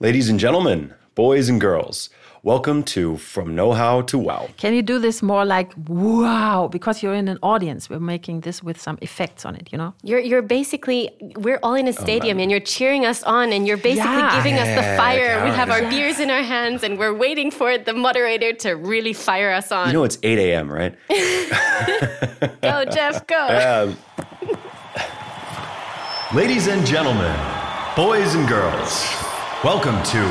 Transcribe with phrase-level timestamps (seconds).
[0.00, 2.08] Ladies and gentlemen, boys and girls,
[2.44, 4.48] welcome to From Know How to Wow.
[4.56, 6.68] Can you do this more like wow?
[6.70, 7.90] Because you're in an audience.
[7.90, 9.94] We're making this with some effects on it, you know?
[10.04, 13.76] You're you're basically we're all in a stadium and you're cheering us on and you're
[13.76, 14.36] basically Yeah.
[14.36, 15.44] giving us the Yeah, fire.
[15.44, 15.90] We have our yeah.
[15.90, 19.88] beers in our hands and we're waiting for the moderator to really fire us on.
[19.88, 20.94] You know it's 8 a.m., right?
[22.62, 23.42] go Geoff, go.
[23.66, 23.96] Um,
[26.36, 27.34] ladies and gentlemen,
[27.96, 29.04] boys and girls,
[29.64, 30.22] welcome to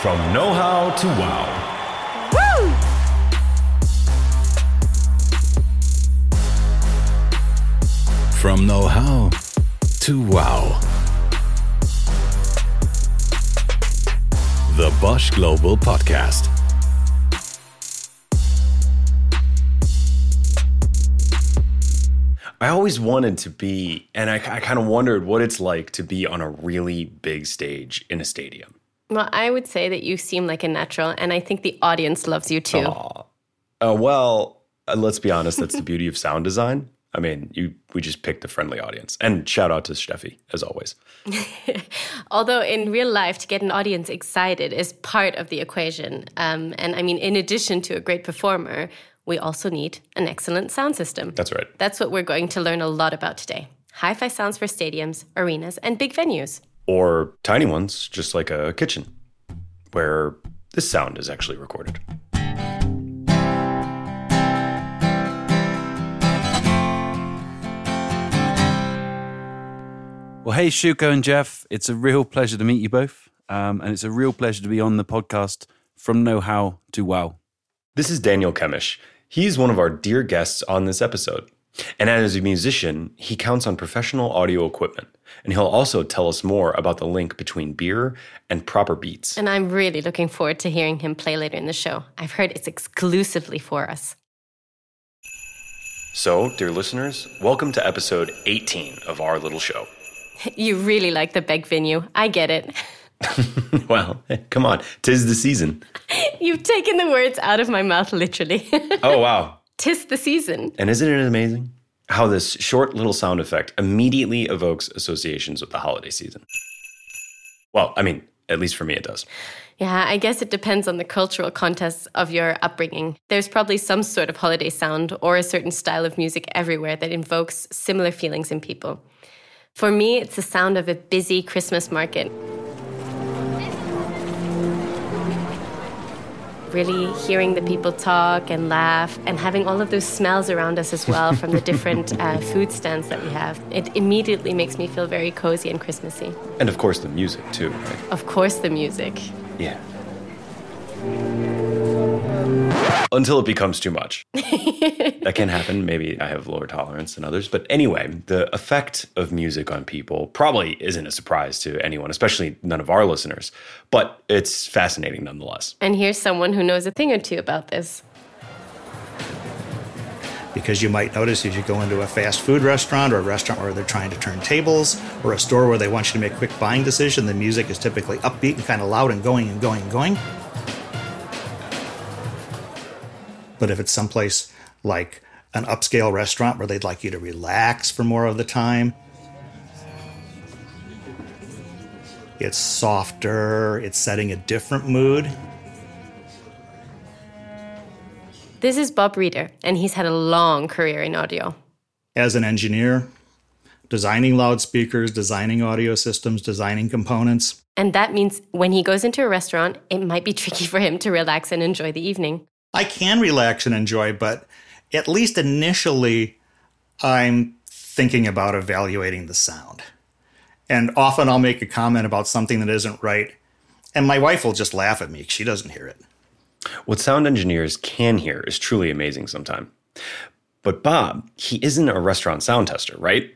[0.00, 1.48] From Know How to Wow.
[2.32, 2.70] Woo!
[8.38, 9.30] From know how
[10.00, 10.78] to wow.
[14.76, 16.48] The Bosch Global Podcast.
[22.60, 26.02] I always wanted to be, and I, I kind of wondered what it's like to
[26.02, 28.74] be on a really big stage in a stadium.
[29.10, 32.26] Well, I would say that you seem like a natural and I think the audience
[32.26, 32.86] loves you too.
[33.80, 36.90] Uh, well, uh, let's be honest, that's the beauty of sound design.
[37.14, 39.16] I mean, you we just picked a friendly audience.
[39.20, 40.94] And shout out to Steffi, as always.
[42.30, 46.26] Although in real life, to get an audience excited is part of the equation.
[46.36, 48.90] Um, and I mean, in addition to a great performer,
[49.24, 51.32] we also need an excellent sound system.
[51.34, 51.66] That's right.
[51.78, 53.68] That's what we're going to learn a lot about today.
[53.94, 56.60] Hi fi sounds for stadiums, arenas, and big venues.
[56.88, 59.14] Or tiny ones, just like a kitchen,
[59.92, 60.36] where
[60.72, 62.00] this sound is actually recorded.
[70.44, 73.28] Well, hey, Shuko and Geoff, it's a real pleasure to meet you both.
[73.50, 77.04] Um, and it's a real pleasure to be on the podcast from Know How to
[77.04, 77.36] Wow.
[77.96, 78.96] This is Daniel Kemish.
[79.28, 81.50] He's one of our dear guests on this episode.
[81.98, 85.08] And as a musician, he counts on professional audio equipment.
[85.44, 88.14] And he'll also tell us more about the link between beer
[88.50, 89.36] and proper beats.
[89.36, 92.04] And I'm really looking forward to hearing him play later in the show.
[92.16, 94.16] I've heard it's exclusively for us.
[96.14, 99.86] So, dear listeners, welcome to episode 18 of our little show.
[100.54, 102.04] You really like the big venue.
[102.14, 102.72] I get it.
[103.88, 105.82] well, come on, tis the season.
[106.40, 108.68] You've taken the words out of my mouth, literally.
[109.02, 109.58] Oh, wow.
[109.78, 110.70] Tis the season.
[110.78, 111.72] And isn't it amazing
[112.08, 116.44] how this short little sound effect immediately evokes associations with the holiday season?
[117.72, 119.26] Well, I mean, at least for me, it does.
[119.78, 123.16] Yeah, I guess it depends on the cultural context of your upbringing.
[123.28, 127.12] There's probably some sort of holiday sound or a certain style of music everywhere that
[127.12, 129.00] invokes similar feelings in people.
[129.74, 132.32] For me, it's the sound of a busy Christmas market.
[136.72, 140.92] Really hearing the people talk and laugh and having all of those smells around us
[140.92, 143.60] as well from the different uh, food stands that we have.
[143.70, 146.34] It immediately makes me feel very cozy and Christmassy.
[146.60, 148.10] And of course, the music, too, right?
[148.10, 149.20] Of course, the music.
[149.58, 149.78] Yeah.
[153.12, 154.24] Until it becomes too much.
[154.34, 155.84] that can happen.
[155.86, 157.48] Maybe I have lower tolerance than others.
[157.48, 162.56] But anyway, the effect of music on people probably isn't a surprise to anyone, especially
[162.62, 163.50] none of our listeners.
[163.90, 165.74] But it's fascinating nonetheless.
[165.80, 168.02] And here's someone who knows a thing or two about this.
[170.54, 173.60] because you might notice if you go into a fast food restaurant or a restaurant
[173.60, 176.32] where they're trying to turn tables or a store where they want you to make
[176.32, 179.48] a quick buying decision, the music is typically upbeat and kind of loud and going
[179.48, 180.18] and going and going.
[183.58, 184.52] But if it's someplace
[184.84, 185.22] like
[185.54, 188.94] an upscale restaurant where they'd like you to relax for more of the time,
[192.38, 195.30] it's softer, it's setting a different mood.
[198.60, 201.54] This is Bob Rieder, and he's had a long career in audio.
[202.16, 203.06] as an engineer,
[203.88, 207.62] designing loudspeakers, designing audio systems, designing components.
[207.76, 210.98] And that means when he goes into a restaurant, it might be tricky for him
[210.98, 212.46] to relax and enjoy the evening.
[212.74, 214.46] I can relax and enjoy, but
[214.92, 216.38] at least initially,
[217.02, 219.82] I'm thinking about evaluating the sound.
[220.68, 223.32] And often I'll make a comment about something that isn't right,
[223.94, 226.00] and my wife will just laugh at me 'cause she doesn't hear it.
[226.84, 229.68] What sound engineers can hear is truly amazing sometimes.
[230.62, 233.34] But Bob, he isn't a restaurant sound tester, right?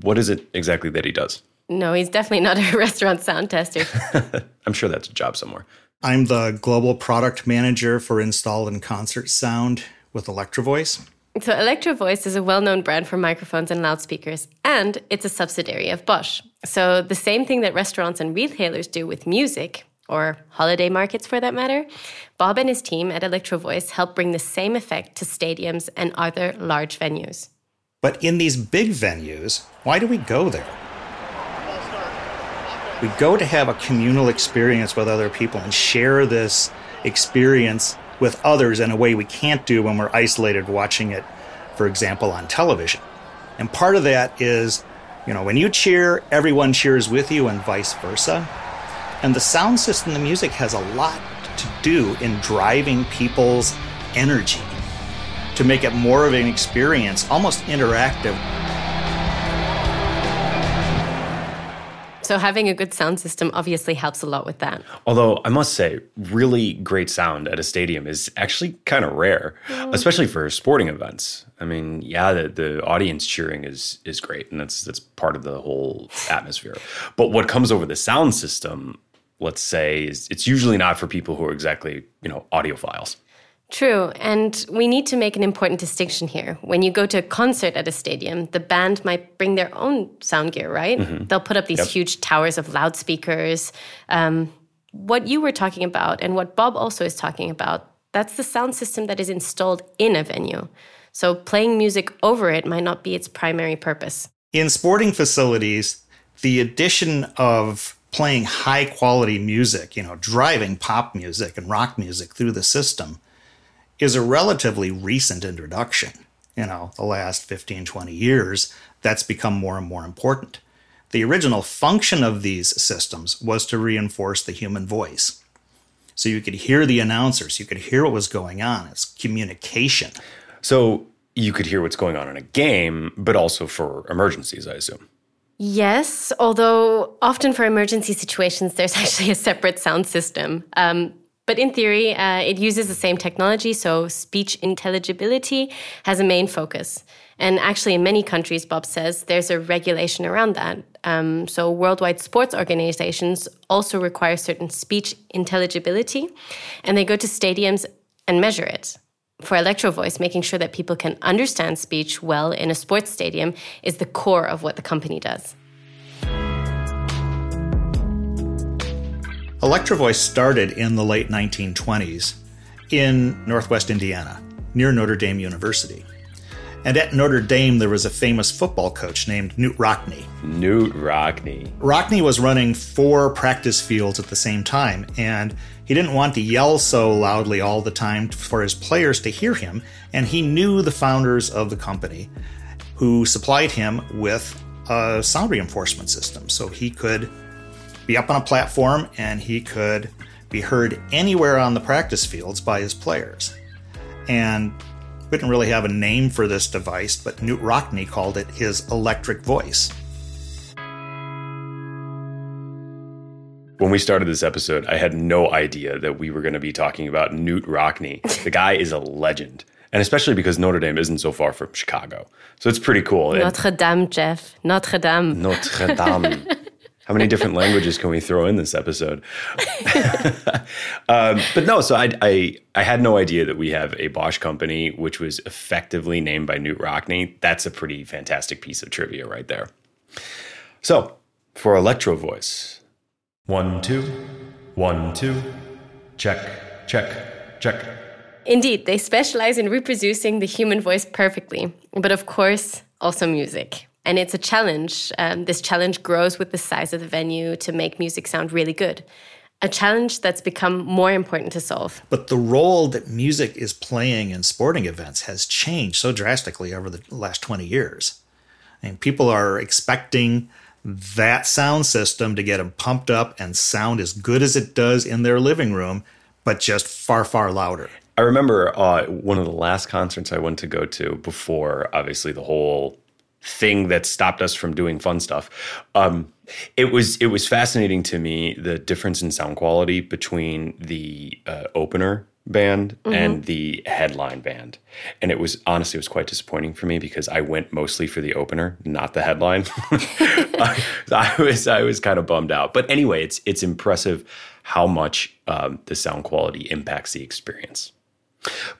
[0.00, 1.42] What is it exactly that he does?
[1.68, 3.84] No, he's definitely not a restaurant sound tester.
[4.66, 5.64] I'm sure that's a job somewhere.
[6.04, 11.06] I'm the global product manager for install and concert sound with Electro Voice.
[11.40, 15.28] so, Electro Voice is a well known brand for microphones and loudspeakers, and it's a
[15.28, 16.42] subsidiary of Bosch.
[16.64, 21.38] So, the same thing that restaurants and retailers do with music, or holiday markets for
[21.38, 21.86] that matter,
[22.36, 26.12] Bob and his team at Electro Voice help bring the same effect to stadiums and
[26.16, 27.48] other large venues.
[28.00, 30.66] But in these big venues, why do we go there?
[33.02, 36.70] We go to have a communal experience with other people and share this
[37.02, 41.24] experience with others in a way we can't do when we're isolated watching it,
[41.74, 43.00] for example, on television.
[43.58, 44.84] And part of that is,
[45.26, 48.48] you know, when you cheer, everyone cheers with you and vice versa.
[49.20, 51.20] And the sound system, the music has a lot
[51.56, 53.74] to do in driving people's
[54.14, 54.60] energy
[55.56, 58.38] to make it more of an experience, almost interactive.
[62.22, 64.82] So having a good sound system obviously helps a lot with that.
[65.06, 69.54] Although I must say, really great sound at a stadium is actually kind of rare,
[69.68, 69.94] mm.
[69.94, 71.46] especially for sporting events.
[71.60, 75.42] I mean, yeah, the, the audience cheering is is great, and that's that's part of
[75.42, 76.76] the whole atmosphere.
[77.16, 78.98] But what comes over the sound system,
[79.38, 83.16] let's say, is it's usually not for people who are exactly you know audiophiles.
[83.72, 86.58] True, and we need to make an important distinction here.
[86.60, 90.10] When you go to a concert at a stadium, the band might bring their own
[90.20, 90.98] sound gear, right?
[91.26, 91.88] They'll put up these Yep.
[91.88, 93.72] huge towers of loudspeakers.
[94.10, 94.52] Um,
[94.90, 98.74] what you were talking about, and what Bob also is talking about, that's the sound
[98.74, 100.68] system that is installed in a venue.
[101.12, 104.28] So playing music over it might not be its primary purpose.
[104.52, 106.02] In sporting facilities,
[106.42, 112.34] the addition of playing high quality music, you know, driving pop music and rock music
[112.34, 113.18] through the system
[114.02, 116.10] is a relatively recent introduction.
[116.56, 120.60] You know, the last 15, 20 years, that's become more and more important.
[121.12, 125.42] The original function of these systems was to reinforce the human voice.
[126.14, 128.88] So you could hear the announcers, you could hear what was going on.
[128.88, 130.10] It's communication.
[130.60, 131.06] So
[131.36, 135.08] you could hear what's going on in a game, but also for emergencies, I assume.
[135.58, 140.64] Yes, although often for emergency situations, there's actually a separate sound system.
[140.76, 141.14] Um,
[141.52, 145.70] but in theory, uh, it uses the same technology, so speech intelligibility
[146.04, 147.04] has a main focus.
[147.38, 150.78] And actually, in many countries, Bob says there's a regulation around that.
[151.04, 156.30] Um, so, worldwide sports organizations also require certain speech intelligibility,
[156.84, 157.84] and they go to stadiums
[158.26, 158.96] and measure it.
[159.42, 163.52] For Electro Voice, making sure that people can understand speech well in a sports stadium
[163.82, 165.54] is the core of what the company does.
[169.62, 172.34] Electro Voice started in the late 1920s
[172.90, 174.42] in Northwest Indiana,
[174.74, 176.04] near Notre Dame University.
[176.84, 180.24] And at Notre Dame, there was a famous football coach named Knute Rockne.
[180.42, 181.70] Knute Rockne.
[181.78, 185.54] Rockne was running four practice fields at the same time, and
[185.84, 189.54] he didn't want to yell so loudly all the time for his players to hear
[189.54, 189.80] him.
[190.12, 192.28] And he knew the founders of the company
[192.96, 194.60] who supplied him with
[194.90, 197.30] a sound reinforcement system so he could
[198.06, 200.10] be up on a platform and he could
[200.50, 203.54] be heard anywhere on the practice fields by his players.
[204.28, 204.72] And
[205.30, 208.86] we didn't really have a name for this device, but Knute Rockne called it his
[208.90, 209.90] electric voice.
[213.78, 216.72] When we started this episode, I had no idea that we were going to be
[216.72, 218.20] talking about Knute Rockne.
[218.44, 219.64] The guy is a legend.
[219.92, 222.26] And especially because Notre Dame isn't so far from Chicago.
[222.60, 223.34] So it's pretty cool.
[223.34, 224.54] Notre Dame, Geoff.
[224.62, 225.40] Notre Dame.
[225.42, 226.46] Notre Dame.
[227.06, 229.22] How many different languages can we throw in this episode?
[231.08, 234.38] um, but no, so I, I I had no idea that we have a Bosch
[234.38, 237.34] company which was effectively named by Knute Rockne.
[237.40, 239.68] That's a pretty fantastic piece of trivia right there.
[240.80, 241.16] So
[241.54, 242.80] for Electro Voice,
[243.46, 244.02] one two,
[244.76, 245.42] one two,
[246.16, 247.84] check check check.
[248.46, 253.88] Indeed, they specialize in reproducing the human voice perfectly, but of course, also music.
[254.04, 255.12] And it's a challenge.
[255.18, 258.72] Um, this challenge grows with the size of the venue to make music sound really
[258.72, 259.04] good.
[259.64, 262.02] A challenge that's become more important to solve.
[262.10, 266.90] But the role that music is playing in sporting events has changed so drastically over
[266.90, 268.20] the last 20 years.
[268.82, 270.48] I mean, people are expecting
[270.84, 275.06] that sound system to get them pumped up and sound as good as it does
[275.06, 276.02] in their living room,
[276.42, 277.88] but just far, far louder.
[278.18, 282.32] I remember uh, one of the last concerts I went to go to before, obviously,
[282.32, 282.98] the whole
[283.42, 285.50] thing that stopped us from doing fun stuff.
[285.94, 286.32] Um,
[286.76, 291.64] it was it was fascinating to me the difference in sound quality between the uh,
[291.74, 294.78] opener band and the headline band,
[295.20, 298.20] and it was honestly it was quite disappointing for me because I went mostly for
[298.20, 299.64] the opener, not the headline.
[299.90, 304.28] I, I was I was kind of bummed out, but anyway, it's it's impressive
[304.64, 307.92] how much um, the sound quality impacts the experience.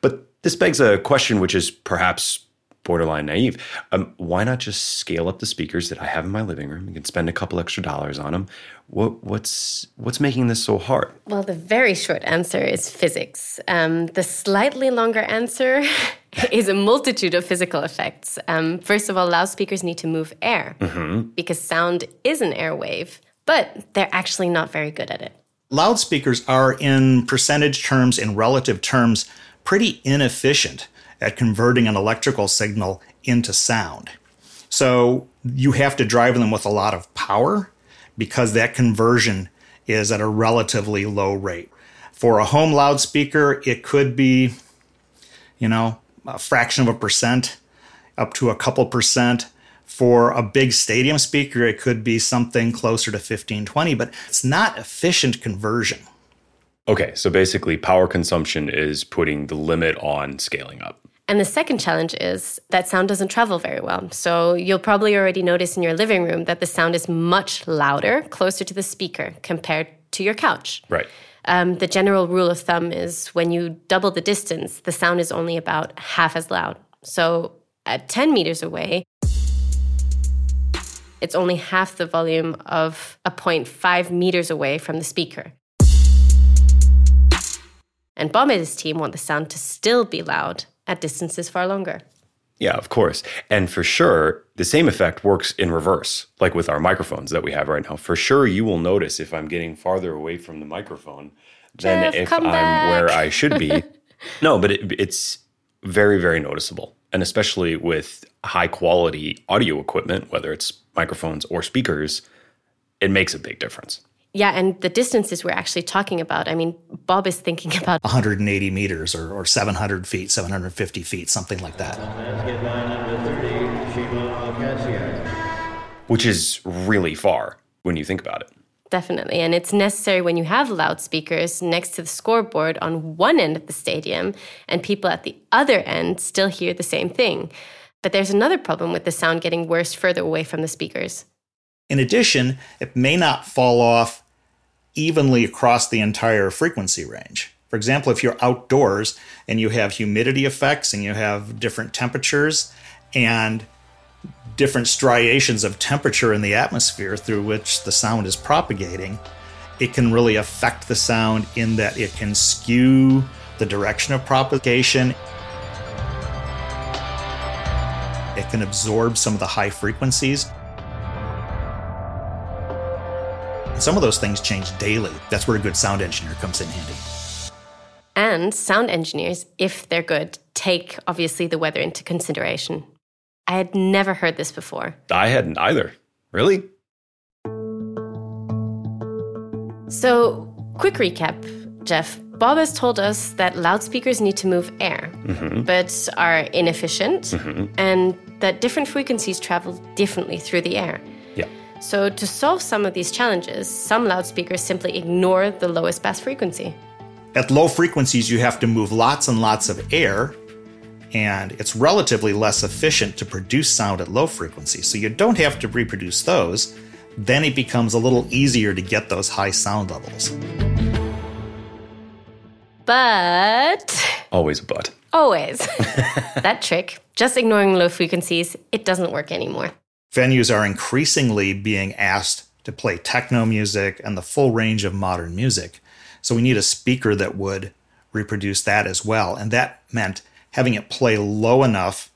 [0.01, 2.47] But this begs a question, which is perhaps
[2.85, 3.63] borderline naive.
[3.93, 6.89] Um, why not just scale up the speakers that I have in my living room?
[6.89, 8.47] You can spend a couple extra dollars on them.
[8.89, 11.13] What, what's what's making this so hard?
[11.27, 13.61] Well, the very short answer is physics.
[13.69, 15.83] Um, the slightly longer answer
[16.53, 18.39] is a multitude of physical effects.
[18.49, 20.77] Um, first of all, loudspeakers need to move air
[21.37, 25.33] because sound is an air wave, but they're actually not very good at it.
[25.71, 29.25] Loudspeakers are, in percentage terms, in relative terms,
[29.65, 30.89] pretty inefficient
[31.23, 34.11] at converting an electrical signal into sound.
[34.69, 37.71] So you have to drive them with a lot of power
[38.19, 39.49] because that conversion
[39.87, 41.71] is at a relatively low rate.
[42.13, 44.55] For a home loudspeaker, it could be,
[45.59, 47.59] you know, a fraction of a percent
[48.17, 49.47] up to a couple percent.
[49.85, 54.45] For a big stadium speaker, it could be something closer to 15, 20, but it's
[54.45, 55.99] not efficient conversion.
[56.89, 61.02] Okay, so basically, power consumption is putting the limit on scaling up.
[61.33, 64.11] And the second challenge is that sound doesn't travel very well.
[64.11, 68.21] So you'll probably already notice in your living room that the sound is much louder
[68.29, 70.83] closer to the speaker compared to your couch.
[70.91, 71.07] Right.
[71.47, 75.33] Um, the general rule of thumb is when you double the distance, the sound is
[75.33, 76.77] only about half as loud.
[77.03, 77.53] So
[77.87, 79.03] at 10 meters away,
[81.23, 85.55] it's only half the volume of a point five meters away from the speaker.
[88.19, 91.67] And Bob and his team want the sound to still be loud at distances far
[91.67, 92.03] longer.
[92.59, 93.23] Yeah, of course.
[93.51, 97.51] And for sure, the same effect works in reverse, like with our microphones that we
[97.53, 97.97] have right now.
[97.97, 101.33] For sure, you will notice if I'm getting farther away from the microphone
[101.75, 102.91] than Geoff, if I'm back.
[102.91, 103.83] where I should be.
[104.43, 105.39] no, but it, it's
[105.83, 106.95] very, very noticeable.
[107.13, 112.23] And especially with high quality audio equipment, whether it's microphones or speakers,
[113.01, 114.03] it makes a big difference.
[114.35, 116.49] Yeah, and the distances we're actually talking about.
[116.49, 116.75] I mean,
[117.07, 121.99] Bob is thinking about 180 meters or, or 700 feet, 750 feet, something like that.
[121.99, 125.83] Basket line number 30, Shima Alcaciak.
[126.07, 128.51] which is really far when you think about it.
[128.91, 133.57] definitely, and it's necessary when you have loudspeakers next to the scoreboard on one end
[133.57, 134.35] of the stadium
[134.69, 137.51] and people at the other end still hear the same thing.
[138.03, 141.25] But there's another problem with the sound getting worse further away from the speakers.
[141.91, 144.22] In addition, it may not fall off
[144.95, 147.53] evenly across the entire frequency range.
[147.69, 149.19] For example, if you're outdoors
[149.49, 152.73] and you have humidity effects and you have different temperatures
[153.15, 153.65] and
[154.57, 159.19] different striations of temperature in the atmosphere through which the sound is propagating,
[159.81, 163.25] it can really affect the sound in that it can skew
[163.59, 165.15] the direction of propagation.
[168.37, 170.47] It can absorb some of the high frequencies.
[173.79, 175.13] Some of those things change daily.
[175.31, 176.95] That's where a good sound engineer comes in handy.
[178.15, 182.85] And sound engineers, if they're good, take obviously the weather into consideration.
[183.47, 184.95] I had never heard this before.
[185.11, 185.93] I hadn't either.
[186.31, 186.63] Really?
[189.89, 192.19] So, quick recap, Geoff.
[192.39, 195.63] Bob has told us that loudspeakers need to move air, mm-hmm.
[195.63, 197.73] but are inefficient, mm-hmm.
[197.79, 201.01] and that different frequencies travel differently through the air.
[201.83, 201.89] Yeah.
[201.89, 206.75] So, to solve some of these challenges, some loudspeakers simply ignore the lowest bass frequency.
[207.35, 210.35] At low frequencies, you have to move lots and lots of air,
[211.13, 214.87] and it's relatively less efficient to produce sound at low frequencies.
[214.87, 216.75] So you don't have to reproduce those.
[217.19, 220.31] Then it becomes a little easier to get those high sound levels.
[222.85, 224.91] But Always a but.
[225.13, 225.59] always,
[226.43, 229.73] that trick, just ignoring low frequencies, it doesn't work anymore.
[230.13, 235.35] Venues are increasingly being asked to play techno music and the full range of modern
[235.35, 235.81] music.
[236.21, 237.73] So we need a speaker that would
[238.13, 239.35] reproduce that as well.
[239.35, 240.21] And that meant
[240.53, 242.11] having it play low enough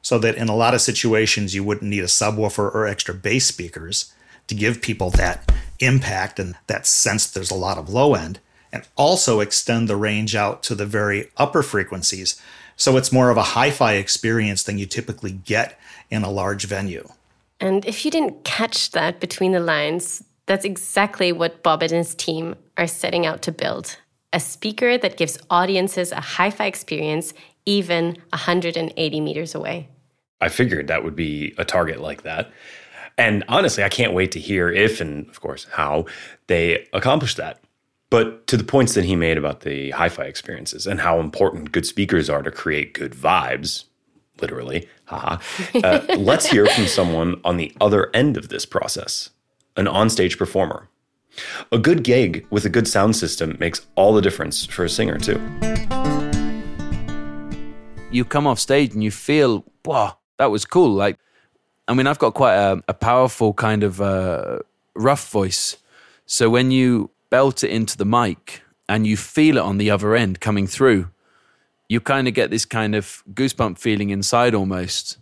[0.00, 3.46] so that in a lot of situations you wouldn't need a subwoofer or extra bass
[3.46, 4.12] speakers
[4.48, 8.40] to give people that impact and that sense there's a lot of low end
[8.72, 12.40] and also extend the range out to the very upper frequencies
[12.76, 15.78] so it's more of a hi-fi experience than you typically get
[16.10, 17.08] in a large venue
[17.62, 22.14] And if you didn't catch that between the lines, that's exactly what Bob and his
[22.14, 23.96] team are setting out to build
[24.32, 27.34] a speaker that gives audiences a hi fi experience
[27.66, 29.88] even 180 meters away.
[30.40, 32.50] I figured that would be a target like that.
[33.18, 36.06] And honestly, I can't wait to hear if and, of course, how
[36.46, 37.62] they accomplish that.
[38.10, 41.72] But to the points that he made about the hi fi experiences and how important
[41.72, 43.84] good speakers are to create good vibes,
[44.42, 45.38] literally, haha,
[45.82, 49.30] uh, let's hear from someone on the other end of this process
[49.76, 50.88] an onstage performer.
[51.70, 55.18] A good gig with a good sound system makes all the difference for a singer,
[55.18, 55.40] too.
[58.12, 60.90] you come off stage and you feel, wow, that was cool.
[60.90, 61.18] Like,
[61.88, 64.58] I mean, I've got quite a, a powerful kind of uh,
[64.94, 65.78] rough voice.
[66.26, 70.14] So when you belt it into the mic and you feel it on the other
[70.14, 71.10] end coming through,
[71.92, 75.18] you kind of get this kind of goosebump feeling inside almost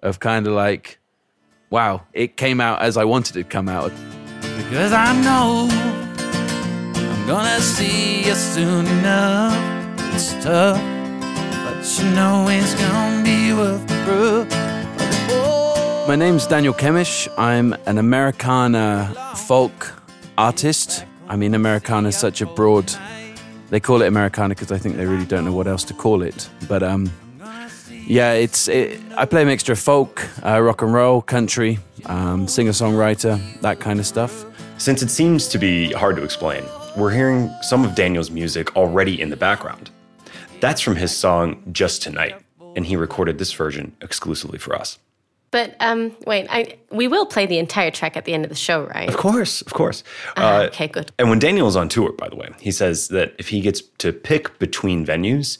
[0.00, 1.00] of kind of like,
[1.70, 3.90] wow, it came out as I wanted it to come out.
[4.56, 5.66] because I know
[6.94, 9.56] I'm gonna see you soon enough.
[10.14, 10.80] It's tough,
[11.64, 14.48] but you know it's gonna be worth the proof.
[16.06, 17.26] My name's Daniel Kemish.
[17.36, 19.12] I'm an Americana
[19.48, 20.00] folk
[20.36, 21.04] artist.
[21.28, 22.88] I mean, Americana is such a broad.
[23.70, 26.22] They call it Americana because I think they really don't know what else to call
[26.22, 26.48] it.
[26.68, 27.10] But um,
[28.06, 28.68] yeah, it's.
[28.68, 33.38] It, I play a mixture of folk, uh, rock and roll, country, um, singer songwriter,
[33.60, 34.44] that kind of stuff.
[34.78, 36.64] Since it seems to be hard to explain,
[36.96, 39.90] we're hearing some of Daniel's music already in the background.
[40.60, 42.40] That's from his song Just Tonight,
[42.74, 44.98] and he recorded this version exclusively for us.
[45.50, 48.56] But um, wait, I, we will play the entire track at the end of the
[48.56, 49.08] show, right?
[49.08, 50.04] Of course, of course.
[50.36, 51.10] Ah, okay, good.
[51.18, 54.12] And when Daniel's on tour, by the way, he says that if he gets to
[54.12, 55.58] pick between venues,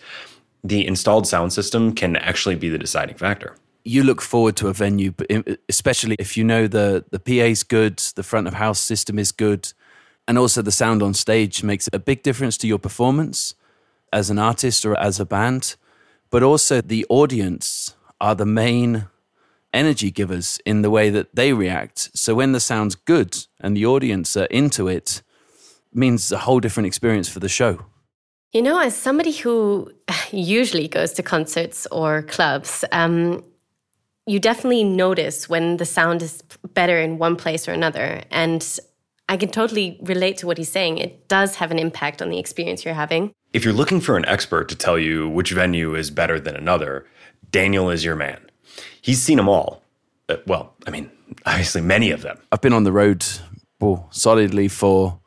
[0.62, 3.56] the installed sound system can actually be the deciding factor.
[3.84, 5.14] You look forward to a venue,
[5.68, 9.72] especially if you know the the PA's good, the front of house system is good,
[10.26, 13.54] and also the sound on stage makes a big difference to your performance
[14.12, 15.76] as an artist or as a band.
[16.30, 19.06] But also the audience are the main
[19.72, 22.10] energy givers in the way that they react.
[22.14, 25.22] So when the sound's good and the audience are into it,
[25.92, 27.84] means a whole different experience for the show.
[28.52, 29.92] You know, as somebody who
[30.30, 33.44] usually goes to concerts or clubs, um,
[34.26, 36.42] you definitely notice when the sound is
[36.74, 38.22] better in one place or another.
[38.30, 38.62] And
[39.28, 40.98] I can totally relate to what he's saying.
[40.98, 43.32] It does have an impact on the experience you're having.
[43.52, 47.06] If you're looking for an expert to tell you which venue is better than another,
[47.50, 48.47] Daniel is your man.
[49.00, 49.82] He's seen them all.
[50.28, 51.10] Uh, well, I mean,
[51.46, 52.38] obviously, many of them.
[52.52, 53.24] I've been on the road
[53.80, 55.20] well, solidly for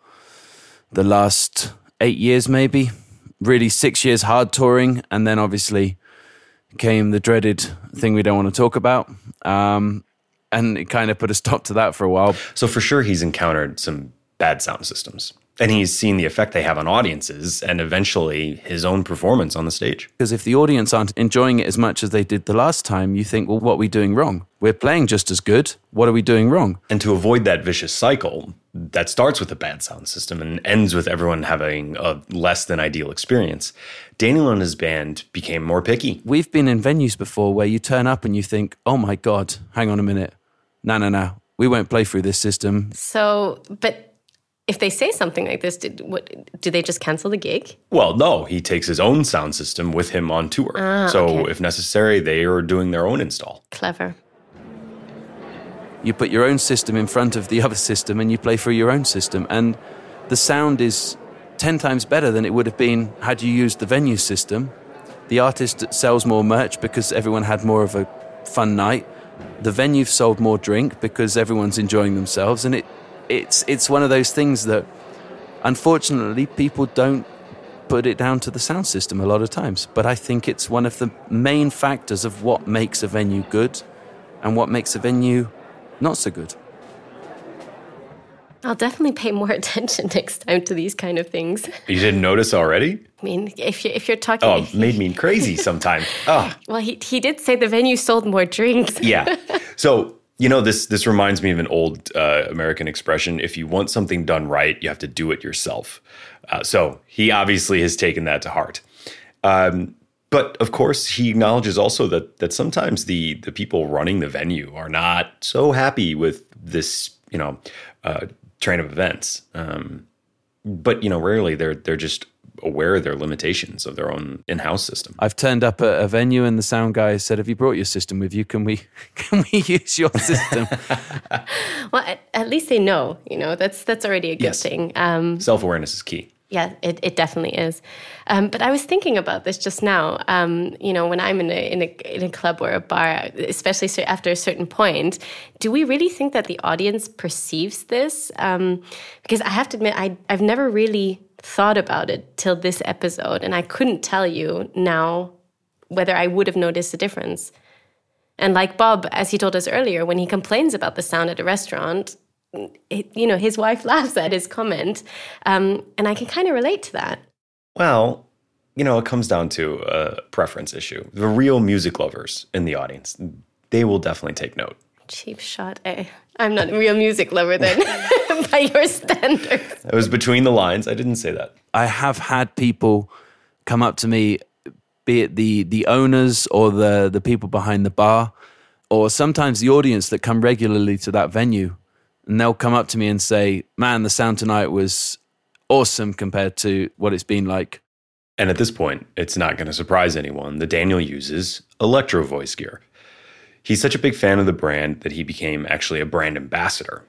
[0.91, 2.91] the last eight years, maybe.
[3.39, 5.97] Really, six years hard touring, and then obviously
[6.77, 7.59] came the dreaded
[7.95, 9.09] thing we don't want to talk about.
[9.43, 10.03] Um,
[10.51, 12.33] and it kind of put a stop to that for a while.
[12.53, 15.33] So, for sure, he's encountered some bad sound systems.
[15.59, 19.65] And he's seen the effect they have on audiences and eventually his own performance on
[19.65, 20.09] the stage.
[20.17, 23.15] Because if the audience aren't enjoying it as much as they did the last time,
[23.15, 24.47] you think, well, what are we doing wrong?
[24.59, 25.75] We're playing just as good.
[25.91, 26.79] What are we doing wrong?
[26.89, 30.95] And to avoid that vicious cycle that starts with a bad sound system and ends
[30.95, 33.73] with everyone having a less than ideal experience,
[34.17, 36.21] Daniel and his band became more picky.
[36.23, 39.55] We've been in venues before where you turn up and you think, oh my God,
[39.71, 40.33] hang on a minute.
[40.83, 41.41] No, no, no.
[41.57, 42.89] We won't play through this system.
[42.93, 44.10] So, but
[44.71, 46.23] if they say something like this, did, what,
[46.61, 47.75] do they just cancel the gig?
[47.89, 50.71] Well, no, he takes his own sound system with him on tour.
[50.77, 51.51] Ah, so okay.
[51.51, 53.65] if necessary, they are doing their own install.
[53.71, 54.15] Clever.
[56.03, 58.73] You put your own system in front of the other system and you play through
[58.73, 59.45] your own system.
[59.49, 59.77] And
[60.29, 61.17] the sound is
[61.57, 64.71] 10 times better than it would have been had you used the venue system.
[65.27, 68.07] The artist sells more merch because everyone had more of a
[68.45, 69.05] fun night.
[69.61, 72.63] The venue sold more drink because everyone's enjoying themselves.
[72.63, 72.85] And it,
[73.31, 74.85] it's, it's one of those things that
[75.63, 77.25] unfortunately people don't
[77.87, 79.87] put it down to the sound system a lot of times.
[79.93, 83.81] But I think it's one of the main factors of what makes a venue good
[84.43, 85.49] and what makes a venue
[85.99, 86.55] not so good.
[88.63, 91.67] I'll definitely pay more attention next time to these kind of things.
[91.87, 92.99] You didn't notice already?
[93.21, 96.03] I mean, if you if you're talking, Oh, it made me crazy sometime.
[96.27, 96.57] Ah.
[96.67, 98.99] well, he he did say the venue sold more drinks.
[99.01, 99.35] yeah.
[99.75, 103.67] So you know this this reminds me of an old uh, American expression: if you
[103.67, 106.01] want something done right, you have to do it yourself.
[106.49, 108.81] Uh, so he obviously has taken that to heart.
[109.43, 109.93] Um,
[110.31, 114.73] but of course, he acknowledges also that that sometimes the the people running the venue
[114.73, 117.59] are not so happy with this, you know,
[118.03, 118.25] uh,
[118.61, 119.43] train of events.
[119.53, 120.07] Um,
[120.65, 122.25] but you know, rarely they're they're just
[122.63, 125.15] aware of their limitations of their own in-house system.
[125.19, 127.85] I've turned up at a venue and the sound guy said, "Have you brought your
[127.85, 128.45] system with you?
[128.45, 128.81] Can we
[129.15, 130.67] can we use your system?"
[131.91, 133.17] Well, at, at least they know.
[133.29, 134.61] You know, that's that's already a good Yes.
[134.63, 134.91] thing.
[134.95, 136.33] Um, Self-awareness is key.
[136.49, 137.81] Yeah, it, it definitely is.
[138.27, 140.17] Um, but I was thinking about this just now.
[140.27, 143.29] Um, you know, when I'm in a, in a in a club or a bar,
[143.47, 145.17] especially after a certain point,
[145.59, 148.31] do we really think that the audience perceives this?
[148.37, 148.81] Um,
[149.23, 153.43] because I have to admit, I I've never really thought about it till this episode,
[153.43, 155.33] and I couldn't tell you now
[155.87, 157.51] whether I would have noticed a difference.
[158.39, 161.39] And like Bob, as he told us earlier, when he complains about the sound at
[161.39, 162.15] a restaurant,
[162.89, 165.03] you know, his wife laughs at his comment,
[165.45, 167.19] um, and I can kind of relate to that.
[167.75, 168.27] Well,
[168.75, 171.09] you know, it comes down to a preference issue.
[171.13, 173.17] The real music lovers in the audience,
[173.69, 174.77] they will definitely take note.
[175.11, 176.05] Cheap shot, eh?
[176.39, 177.79] I'm not a real music lover then,
[178.51, 179.85] by your standards.
[179.85, 180.87] It was between the lines.
[180.87, 181.53] I didn't say that.
[181.73, 183.11] I have had people
[183.65, 184.39] come up to me,
[185.03, 188.31] be it the the owners or the the people behind the bar,
[188.89, 191.75] or sometimes the audience that come regularly to that venue,
[192.25, 195.17] and they'll come up to me and say, "Man, the sound tonight was
[195.67, 197.81] awesome compared to what it's been like."
[198.37, 202.55] And at this point, it's not going to surprise anyone that Daniel uses Electro Voice
[202.55, 202.81] gear.
[203.63, 207.03] He's such a big fan of the brand that he became actually a brand ambassador.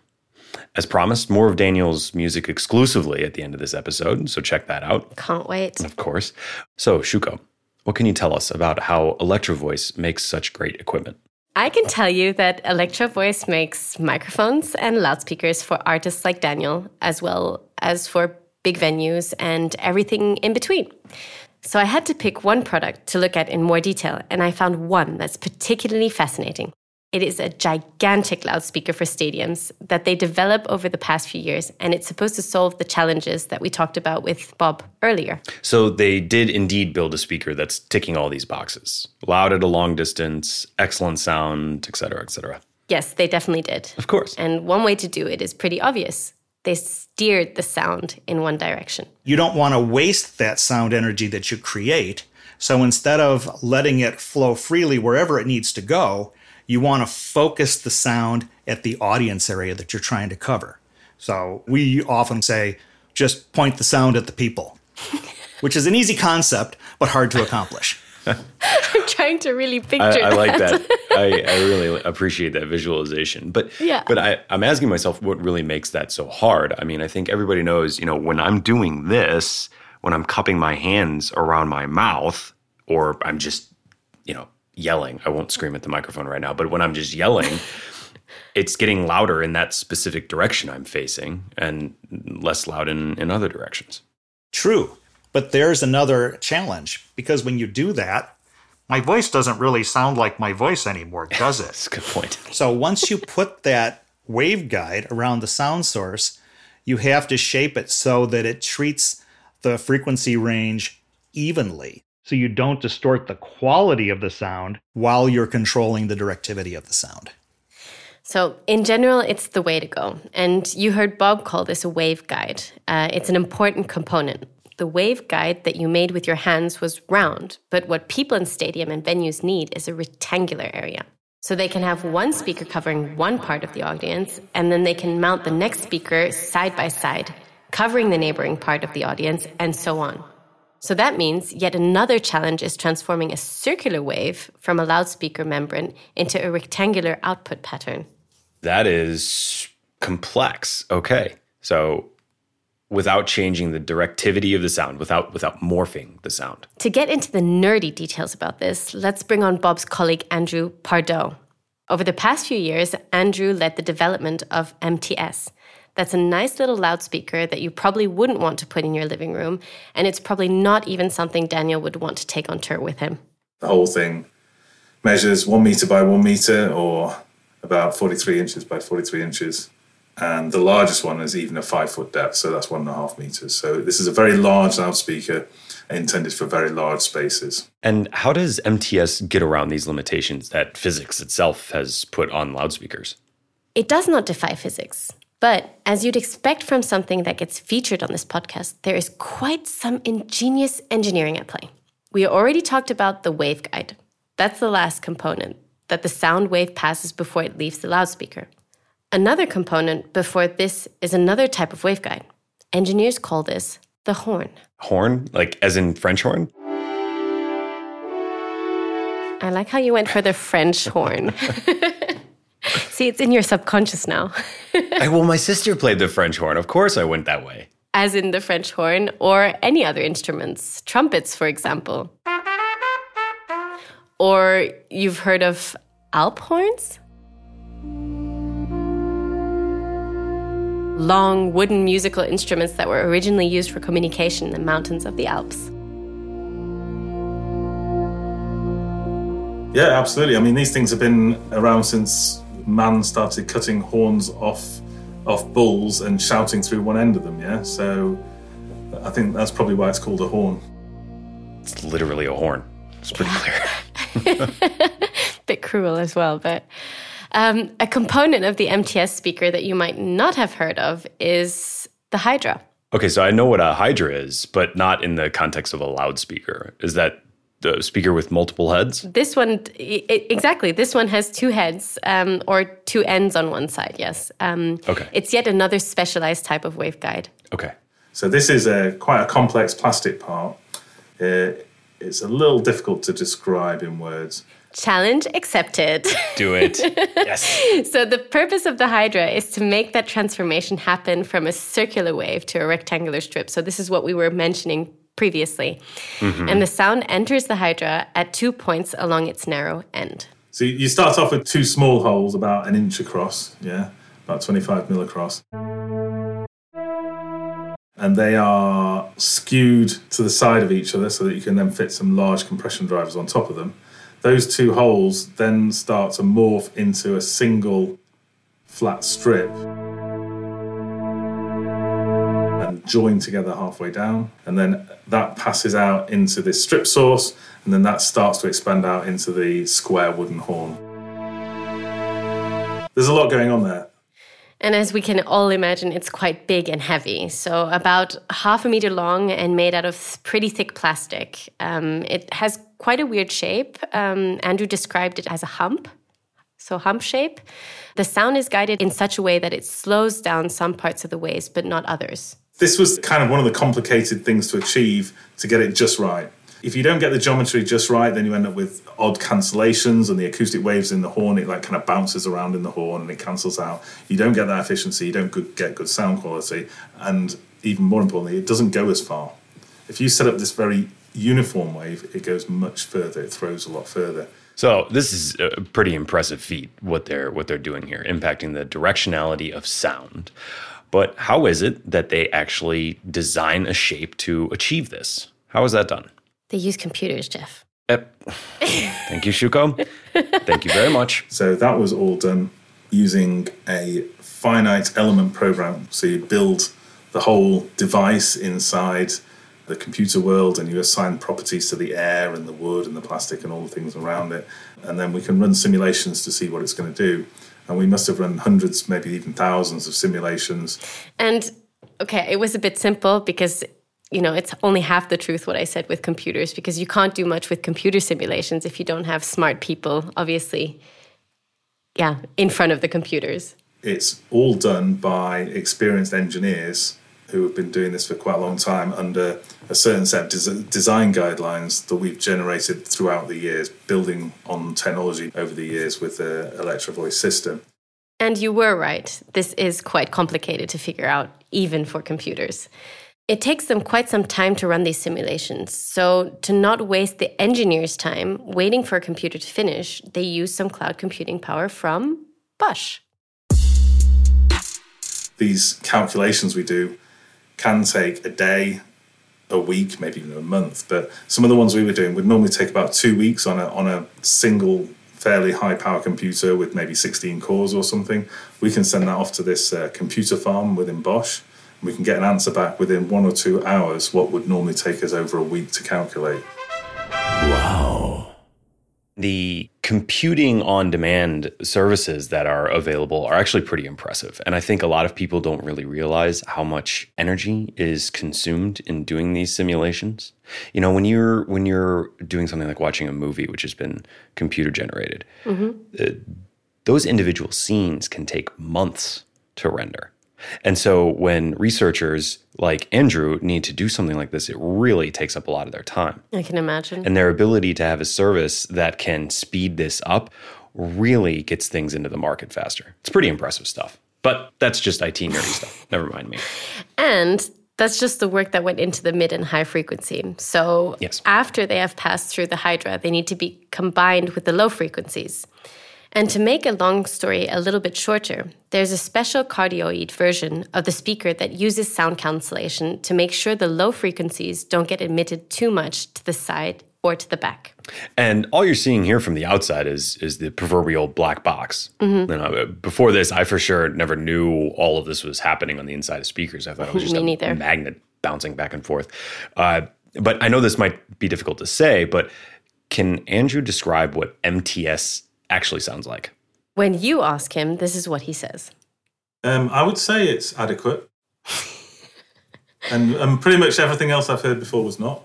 [0.75, 4.67] As promised, more of Daniel's music exclusively at the end of this episode, so check
[4.67, 5.81] that out, Can't wait.
[5.85, 6.33] of course.
[6.77, 7.41] So, Shuko,
[7.85, 11.17] what can you tell us about how Electro Voice makes such great equipment?
[11.57, 16.87] I can tell you that Electro Voice makes microphones and loudspeakers for artists like Daniel,
[17.03, 20.91] as well as for big venues and everything in between.
[21.65, 24.51] So I had to pick one product to look at in more detail, and I
[24.51, 26.73] found one that's particularly fascinating.
[27.13, 31.71] It is a gigantic loudspeaker for stadiums that they develop over the past few years,
[31.79, 35.41] and it's supposed to solve the challenges that we talked about with Bob earlier.
[35.61, 39.69] So, they did indeed build a speaker that's ticking all these boxes loud at a
[39.69, 42.61] long distance, excellent sound, et cetera, et cetera.
[42.89, 43.93] Yes, they definitely did.
[43.99, 44.35] Of course.
[44.37, 46.33] And one way to do it is pretty obvious.
[46.65, 49.07] They steered the sound in one direction.
[49.25, 52.25] You don't want to waste that sound energy that you create.
[52.59, 56.33] So instead of letting it flow freely wherever it needs to go,
[56.67, 60.79] you want to focus the sound at the audience area that you're trying to cover.
[61.19, 62.79] So we often say,
[63.15, 64.79] just point the sound at the people,
[65.61, 68.02] which is an easy concept, but hard to accomplish.
[68.27, 70.81] I'm trying to really picture I, I like that.
[70.89, 70.99] that.
[71.13, 73.51] I, I really appreciate that visualization.
[73.51, 74.05] But Yeah.
[74.07, 76.75] but I, I'm asking myself what really makes that so hard.
[76.79, 79.69] I mean, I think everybody knows, you know, when I'm doing this,
[80.03, 82.53] when I'm cupping my hands around my mouth,
[82.87, 83.73] or I'm just,
[84.25, 85.21] you know, yelling.
[85.25, 87.59] I won't scream at the microphone right now, but when I'm just yelling,
[88.55, 91.95] it's getting louder in that specific direction I'm facing and
[92.27, 94.03] less loud in, in other directions.
[94.53, 94.97] True.
[95.33, 98.37] But there's another challenge because when you do that,
[98.89, 101.67] my voice doesn't really sound like my voice anymore, does it?
[101.67, 102.39] That's a good point.
[102.51, 106.39] So once you put that waveguide around the sound source,
[106.85, 109.25] you have to shape it so that it treats
[109.63, 112.05] the frequency range evenly.
[112.25, 116.87] So you don't distort the quality of the sound while you're controlling the directivity of
[116.87, 117.31] the sound.
[118.25, 120.19] So, in general, it's the way to go.
[120.33, 122.63] And you heard Bob call this a wave guide.
[122.87, 124.45] Uh, it's an important component.
[124.83, 128.45] The wave guide that you made with your hands was round, but what people in
[128.47, 131.07] stadium and venues need is a rectangular area.
[131.41, 134.93] So they can have one speaker covering one part of the audience, and then they
[134.93, 137.33] can mount the next speaker side by side,
[137.71, 140.21] covering the neighboring part of the audience, and so on.
[140.81, 145.95] So that means yet another challenge is transforming a circular wave from a loudspeaker membrane
[146.17, 148.05] into a rectangular output pattern.
[148.63, 149.69] That is
[150.01, 150.85] complex.
[150.91, 151.37] Okay.
[151.61, 152.11] So
[152.93, 156.67] without changing the directivity of the sound, without without morphing the sound.
[156.79, 161.35] To get into the nerdy details about this, let's bring on Bob's colleague Andrew Pardoe.
[161.89, 165.51] Over the past few years, Andrew led the development of MTS.
[165.95, 169.33] That's a nice little loudspeaker that you probably wouldn't want to put in your living
[169.33, 169.61] room,
[169.95, 173.19] and it's probably not even something Daniel would want to take on tour with him.
[173.61, 174.27] The whole thing
[175.03, 177.17] measures one meter by one meter or
[177.63, 179.71] about 43 inches by 43 inches.
[180.17, 182.95] And the largest one is even a five foot depth, so that's one and a
[182.95, 183.55] half meters.
[183.55, 185.49] So this is a very large loudspeaker
[185.91, 187.71] intended for very large spaces.
[187.83, 193.17] And how does MTS get around these limitations that physics itself has put on loudspeakers?
[193.75, 195.13] It does not defy physics.
[195.41, 199.67] But as you'd expect from something that gets featured on this podcast, there is quite
[199.67, 201.69] some ingenious engineering at play.
[202.13, 203.97] We already talked about the waveguide.
[204.37, 205.57] That's the last component
[205.89, 208.47] that the sound wave passes before it leaves the loudspeaker.
[209.13, 212.23] Another component before this is another type of waveguide.
[212.73, 214.49] Engineers call this the horn.
[214.79, 216.51] Horn, like as in French horn?
[219.45, 221.35] I like how you went for the French horn.
[222.91, 224.33] See, it's in your subconscious now.
[224.75, 226.57] I, well, my sister played the French horn.
[226.57, 227.69] Of course, I went that way.
[227.95, 232.11] as in the French horn or any other instruments, trumpets, for example.
[234.19, 235.77] Or you've heard of
[236.15, 236.99] Alp horns?
[241.03, 245.27] Long wooden musical instruments that were originally used for communication in the mountains of the
[245.27, 245.57] Alps.
[249.75, 250.37] Yeah, absolutely.
[250.37, 254.81] I mean, these things have been around since man started cutting horns off
[255.27, 257.41] off bulls and shouting through one end of them.
[257.41, 258.17] Yeah, so
[259.03, 260.61] I think that's probably why it's called a horn.
[261.63, 262.63] It's literally a horn.
[263.01, 264.49] It's pretty clear.
[265.47, 266.65] Bit cruel as well, but
[267.35, 271.89] um, a component of the MTS speaker that you might not have heard of is
[272.11, 272.61] the Hydra.
[272.95, 275.87] Okay, so I know what a Hydra is, but not in the context of a
[275.87, 276.75] loudspeaker.
[276.81, 277.23] Is that
[277.63, 279.03] the speaker with multiple heads.
[279.03, 280.73] This one, i- i- exactly.
[280.73, 283.95] This one has two heads um, or two ends on one side.
[284.01, 284.33] Yes.
[284.41, 285.07] Um, Okay.
[285.13, 287.27] It's yet another specialized type of waveguide.
[287.55, 287.71] Okay.
[288.13, 290.57] So this is a quite a complex plastic part.
[291.21, 291.53] Uh,
[292.01, 294.45] it's a little difficult to describe in words.
[294.73, 296.07] Challenge accepted.
[296.37, 296.79] Do it.
[297.17, 297.91] yes.
[297.91, 302.15] so the purpose of the Hydra is to make that transformation happen from a circular
[302.15, 303.51] wave to a rectangular strip.
[303.51, 305.81] So this is what we were mentioning previously.
[306.21, 306.49] Mm-hmm.
[306.49, 310.27] And the sound enters the Hydra at two points along its narrow end.
[310.51, 313.91] So you start off with two small holes about an inch across, yeah,
[314.25, 315.43] about 25 mil across.
[317.97, 321.71] And they are skewed to the side of each other so that you can then
[321.71, 323.75] fit some large compression drivers on top of them.
[324.23, 327.99] Those two holes then start to morph into a single
[328.67, 329.51] flat strip
[332.61, 334.31] and join together halfway down.
[334.47, 338.87] And then that passes out into this strip source, and then that starts to expand
[338.87, 340.77] out into the square wooden horn.
[342.95, 343.89] There's a lot going on there.
[344.63, 347.29] And as we can all imagine, it's quite big and heavy.
[347.29, 351.53] So, about half a meter long and made out of pretty thick plastic.
[351.59, 353.77] Um, it has quite a weird shape.
[353.93, 355.89] Um, Andrew described it as a hump.
[356.59, 357.41] So, hump shape.
[357.97, 361.11] The sound is guided in such a way that it slows down some parts of
[361.11, 362.37] the waves, but not others.
[362.59, 365.99] This was kind of one of the complicated things to achieve to get it just
[365.99, 366.31] right.
[366.63, 370.09] If you don't get the geometry just right, then you end up with odd cancellations
[370.09, 372.71] and the acoustic waves in the horn, it like kind of bounces around in the
[372.71, 373.83] horn and it cancels out.
[374.09, 378.39] You don't get that efficiency, you don't get good sound quality, and even more importantly,
[378.39, 379.33] it doesn't go as far.
[379.89, 383.73] If you set up this very uniform wave, it goes much further, it throws a
[383.73, 384.29] lot further.
[384.55, 388.65] So this is a pretty impressive feat what they're what they're doing here, impacting the
[388.65, 390.31] directionality of sound.
[390.93, 395.29] But how is it that they actually design a shape to achieve this?
[395.49, 396.11] How is that done?
[396.53, 397.65] They use computers, Geoff.
[397.89, 398.15] Ep-
[398.61, 399.87] Thank you, Shuko.
[400.45, 401.25] Thank you very much.
[401.29, 402.51] So that was all done
[402.91, 405.89] using a finite element program.
[405.91, 406.71] So you build
[407.13, 409.13] the whole device inside
[409.67, 413.01] the computer world and you assign properties to the air and the wood and the
[413.01, 414.47] plastic and all the things around it.
[414.83, 417.27] And then we can run simulations to see what it's going to do.
[417.67, 420.79] And we must have run hundreds, maybe even thousands of simulations.
[421.19, 421.51] And
[421.99, 423.65] okay, it was a bit simple because
[424.13, 427.15] you know it's only half the truth what I said with computers because you can't
[427.15, 430.81] do much with computer simulations if you don't have smart people, obviously.
[431.97, 433.55] Yeah, in front of the computers.
[433.83, 436.99] It's all done by experienced engineers
[437.29, 440.31] who have been doing this for quite a long time under a certain set of
[440.31, 446.01] des- design guidelines that we've generated throughout the years, building on technology over the years
[446.01, 447.63] with the Electro Voice system.
[448.21, 449.21] And you were right.
[449.33, 452.69] This is quite complicated to figure out, even for computers.
[453.29, 455.73] It takes them quite some time to run these simulations.
[455.73, 460.53] So, to not waste the engineer's time waiting for a computer to finish, they use
[460.53, 462.27] some cloud computing power from
[462.59, 462.99] Bosch.
[465.39, 466.99] These calculations we do
[467.57, 468.81] can take a day,
[469.49, 470.89] a week, maybe even a month.
[470.89, 473.61] But some of the ones we were doing would normally take about two weeks on
[473.61, 478.29] a on a single fairly high power computer with maybe 16 cores or something.
[478.61, 481.43] We can send that off to this uh, computer farm within Bosch.
[481.83, 484.75] And we can get an answer back within one or two hours, what would normally
[484.75, 486.45] take us over a week to calculate.
[487.11, 488.37] Wow.
[489.17, 494.41] The computing on demand services that are available are actually pretty impressive.
[494.47, 498.81] And I think a lot of people don't really realize how much energy is consumed
[498.87, 500.33] in doing these simulations.
[500.73, 504.07] You know, when you're when you're doing something like watching a movie which has been
[504.37, 505.25] computer generated,
[506.01, 506.13] uh,
[506.85, 509.25] those individual scenes can take months
[509.57, 510.13] to render.
[510.65, 515.37] And so when researchers like Andrew need to do something like this, it really takes
[515.37, 517.05] up a lot of their time I can imagine.
[517.07, 520.31] and their ability to have a service that can speed this up
[520.75, 522.95] really gets things into the market faster.
[523.01, 523.99] It's pretty impressive stuff.
[524.23, 525.87] But that's just IT nerdy stuff.
[525.91, 526.39] Never mind me.
[526.97, 530.35] And that's just the work that went into the mid and high frequency.
[530.39, 531.21] So Yes.
[531.27, 534.69] after they have passed through the Hydra, they need to be combined with the low
[534.69, 535.47] frequencies.
[536.15, 540.67] And to make a long story a little bit shorter, there's a special cardioid version
[540.75, 545.01] of the speaker that uses sound cancellation to make sure the low frequencies don't get
[545.01, 547.75] emitted too much to the side or to the back.
[548.17, 551.91] And all you're seeing here from the outside is is the proverbial black box.
[552.01, 555.87] You know, before this, I for sure never knew all of this was happening on
[555.87, 556.69] the inside of speakers.
[556.69, 557.55] I thought it was just a neither.
[557.55, 559.09] magnet bouncing back and forth.
[559.57, 559.83] Uh,
[560.15, 562.31] but I know this might be difficult to say, but
[562.91, 565.23] can Andrew describe what MTS
[565.53, 566.31] actually sounds like?
[566.75, 568.71] When you ask him, this is what he says.
[569.45, 571.09] Um, I would say it's adequate.
[572.91, 575.23] and, and pretty much everything else I've heard before was not.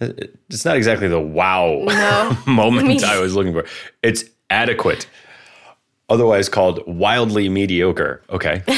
[0.00, 2.36] It's not exactly the wow No.
[2.52, 3.64] moment Me- I was looking for.
[4.02, 5.06] It's adequate.
[6.08, 8.22] Otherwise called wildly mediocre.
[8.30, 8.62] Okay.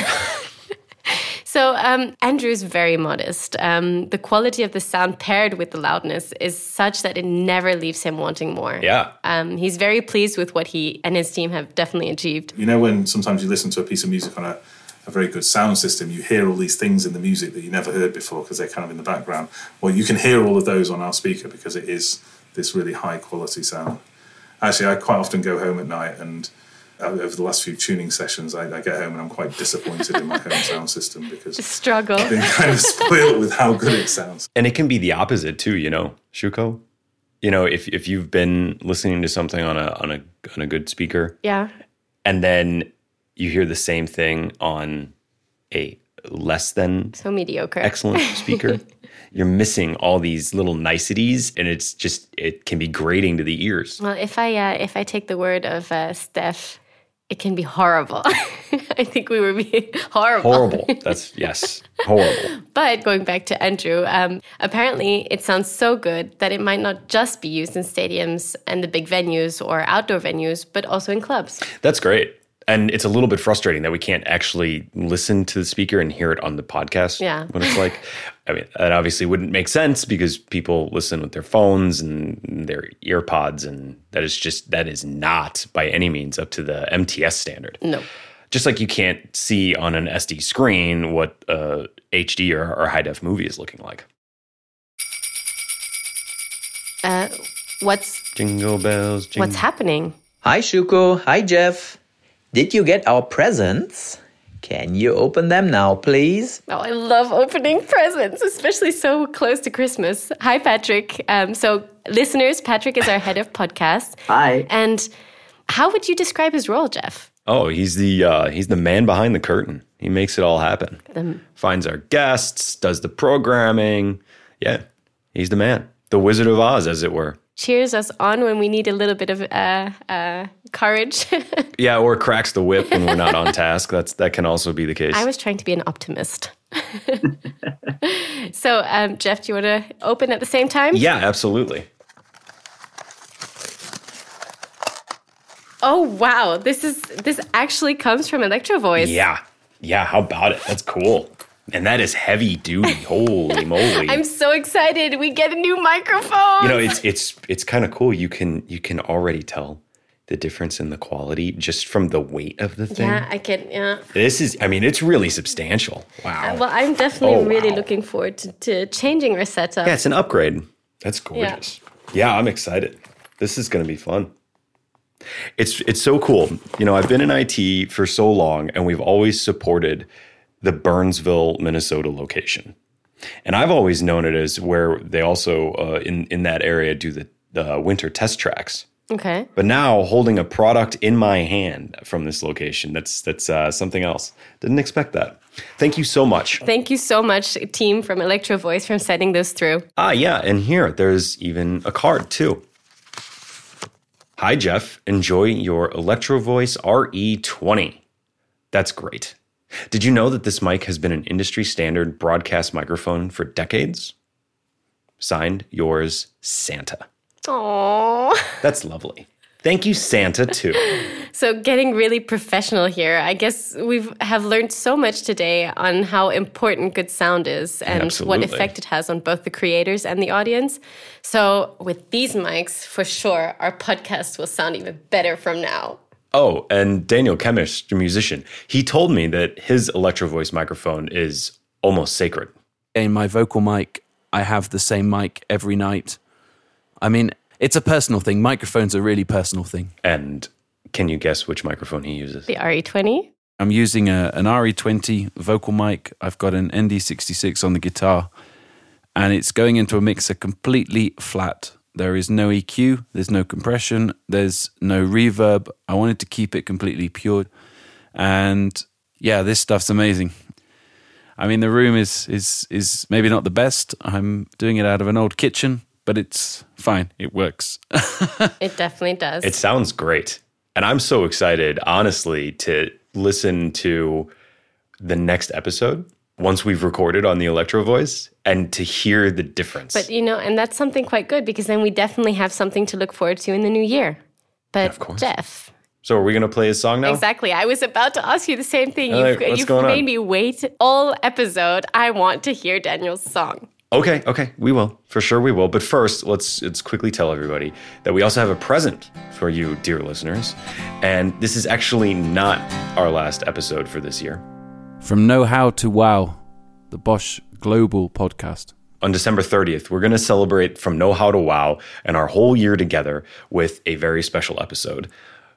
[1.57, 3.57] So um, Andrew is very modest.
[3.61, 7.75] Um, the quality of the sound paired with the loudness is such that it never
[7.75, 8.79] leaves him wanting more.
[8.83, 9.13] Yeah.
[9.25, 12.53] Um, he's very pleased with what he and his team have definitely achieved.
[12.59, 14.59] You know, when sometimes you listen to a piece of music on a,
[15.07, 17.71] a very good sound system, you hear all these things in the music that you
[17.71, 19.49] never heard before because they're kind of in the background.
[19.81, 22.93] Well, you can hear all of those on our speaker because it is this really
[22.93, 23.99] high quality sound.
[24.61, 26.51] Actually, I quite often go home at night and
[27.01, 30.27] over the last few tuning sessions, I, I get home and I'm quite disappointed in
[30.27, 32.17] my home sound system because struggle.
[32.17, 32.39] I've Struggle.
[32.41, 34.49] been kind of spoiled with how good it sounds.
[34.57, 36.81] And it can be the opposite too, you know, Shuko.
[37.43, 40.21] You know, if if you've been listening to something on a on a
[40.57, 41.69] on a good speaker Yeah.
[42.25, 42.91] and then
[43.37, 45.13] you hear the same thing on
[45.75, 45.99] a
[46.31, 47.81] less than So mediocre.
[47.81, 48.81] excellent speaker,
[49.33, 53.63] you're missing all these little niceties and it's just it can be grating to the
[53.65, 54.01] ears.
[54.01, 56.81] Well, if I uh, if I take the word of uh, Steph,
[57.29, 58.23] it can be horrible.
[58.99, 60.53] I think we were being horrible.
[60.53, 60.87] Horrible.
[61.03, 62.63] That's yes, horrible.
[62.73, 67.09] But going back to Andrew, um, apparently it sounds so good that it might not
[67.09, 71.21] just be used in stadiums and the big venues or outdoor venues, but also in
[71.21, 71.63] clubs.
[71.83, 72.35] That's great.
[72.69, 76.13] And it's a little bit frustrating that we can't actually listen to the speaker and
[76.13, 77.21] hear it on the podcast.
[77.21, 77.47] Yeah.
[77.51, 78.01] When it's like,
[78.49, 82.91] I mean, that obviously wouldn't make sense because people listen with their phones and their
[83.05, 87.37] earpods, and that is just, that is not by any means up to the MTS
[87.37, 87.77] standard.
[87.83, 88.03] No.
[88.51, 93.03] Just like you can't see on an SD screen what a HD or, or high
[93.03, 94.05] def movie is looking like.
[97.03, 97.29] Uh,
[97.81, 100.13] what's Jingle bells, jingle what's happening?
[100.41, 101.21] Hi, Shuko.
[101.25, 101.99] Hi, Geoff.
[102.53, 104.19] Did you get our presents?
[104.67, 106.61] Can you open them now, please?
[106.67, 110.33] Oh, I love opening presents, especially so close to Christmas.
[110.41, 111.25] Hi, Patrick.
[111.29, 114.19] Um, so, listeners, Patrick is our head of podcast.
[114.27, 114.67] Hi.
[114.69, 115.09] And
[115.69, 117.31] how would you describe his role, Geoff?
[117.47, 119.85] Oh, he's the uh, he's the man behind the curtain.
[119.99, 121.01] He makes it all happen.
[121.55, 124.21] Finds our guests, does the programming.
[124.61, 124.83] Yeah,
[125.33, 127.39] he's the man, the Wizard of Oz, as it were.
[127.57, 131.27] Cheers us on when we need a little bit of uh, uh, courage.
[131.79, 133.91] Yeah, or cracks the whip when we're not on task.
[133.91, 135.15] That's that can also be the case.
[135.15, 136.51] I was trying to be an optimist.
[138.53, 140.97] so, um, Geoff, do you want to open at the same time?
[140.97, 141.87] yeah, absolutely.
[145.83, 149.11] Oh wow, this is this actually comes from Electro Voice.
[149.11, 149.41] Yeah,
[149.81, 150.07] yeah.
[150.07, 150.63] How about it?
[150.67, 151.29] That's cool.
[151.73, 152.93] And that is heavy duty.
[153.09, 154.09] Holy moly!
[154.09, 155.19] I'm so excited.
[155.19, 156.63] We get a new microphone.
[156.63, 158.15] you know, it's it's it's kind of cool.
[158.15, 159.81] You can you can already tell
[160.29, 163.09] the difference in the quality just from the weight of the thing.
[163.09, 163.69] yeah, I can.
[163.71, 163.99] Yeah.
[164.13, 166.05] This is, I mean, it's really substantial.
[166.25, 166.55] Wow.
[166.55, 167.77] Uh, well, I'm definitely Oh, really wow.
[167.77, 169.87] looking forward to, to changing our setup.
[169.87, 170.63] Yeah, it's an upgrade.
[171.01, 171.81] That's gorgeous.
[172.13, 172.99] Yeah, I'm excited.
[173.39, 174.33] This is going to be fun.
[175.59, 176.49] It's it's so cool.
[176.79, 180.07] You know, I've been in IT for so long and we've always supported
[180.67, 182.75] the Burnsville, Minnesota location.
[183.45, 187.13] And I've always known it as where they also uh, in in that area do
[187.13, 188.87] the the winter test tracks.
[189.11, 189.49] Okay.
[189.55, 194.03] But now holding a product in my hand from this location, that's that's uh, something
[194.03, 194.33] else.
[194.61, 195.41] Didn't expect that.
[195.79, 196.59] Thank you so much.
[196.67, 199.83] Thank you so much, team from Electro Voice, for sending this through.
[199.97, 202.63] Ah, yeah, and here there's even a card too.
[204.39, 205.01] Hi, Geoff.
[205.07, 208.01] Enjoy your Electro Voice RE20.
[208.71, 209.35] That's great.
[209.91, 214.15] Did you know that this mic has been an industry standard broadcast microphone for decades?
[215.19, 216.99] Signed, yours, Santa.
[217.47, 218.37] Aww.
[218.63, 219.27] That's lovely.
[219.61, 220.75] Thank you, Santa, too.
[221.37, 223.19] So getting really professional here.
[223.19, 228.11] I guess we've have learned so much today on how important good sound is and
[228.25, 230.81] what effect it has on both the creators and the audience.
[231.21, 235.99] So with these mics, for sure, our podcast will sound even better from now.
[236.35, 241.59] Oh, and Daniel Kemish, the musician, he told me that his Electro Voice microphone is
[241.83, 242.49] almost sacred.
[242.95, 246.19] in my vocal mic, I have the same mic every night.
[247.01, 248.43] I mean, it's a personal thing.
[248.43, 249.93] Microphones are a really personal thing.
[250.03, 250.49] And
[250.93, 252.47] can you guess which microphone he uses?
[252.47, 253.31] The RE20.
[253.59, 256.13] I'm using a, an RE20 vocal mic.
[256.21, 258.31] I've got an ND66 on the guitar,
[259.15, 261.73] and it's going into a mixer completely flat.
[261.97, 265.69] There is no EQ, there's no compression, there's no reverb.
[265.89, 267.47] I wanted to keep it completely pure.
[268.15, 268.85] And
[269.19, 270.33] yeah, this stuff's amazing.
[271.39, 273.95] I mean, the room is is is maybe not the best.
[274.03, 277.13] I'm doing it out of an old kitchen, but it's fine.
[277.19, 277.79] It works.
[278.61, 279.45] It definitely does.
[279.45, 280.41] It sounds great.
[280.75, 284.31] And I'm so excited, honestly, to listen to
[285.01, 286.05] the next episode
[286.39, 289.95] once we've recorded on the electro voice and to hear the difference.
[289.95, 292.97] But you know, and that's something quite good because then we definitely have something to
[292.97, 294.19] look forward to in the new year.
[294.73, 295.21] But Of course.
[295.21, 295.73] Geoff,
[296.03, 297.13] so are we going to play a song now?
[297.13, 297.53] exactly.
[297.53, 299.15] I was about to ask you the same thing.
[299.15, 300.05] All You've, you've made on?
[300.05, 301.87] me wait all episode.
[301.95, 303.69] I want to hear Daniel's song.
[303.93, 305.01] Okay, okay, we will.
[305.07, 305.69] For sure we will.
[305.69, 307.73] But first, let's let's quickly tell everybody
[308.03, 310.55] that we also have a present for you, dear listeners.
[311.03, 312.61] And this is actually not
[312.99, 314.43] our last episode for this year.
[315.07, 316.37] From Know How to Wow,
[316.91, 318.73] the Bosch Global podcast.
[319.03, 322.57] On December 30th, we're going to celebrate from Know How to Wow and our whole
[322.57, 325.09] year together with a very special episode.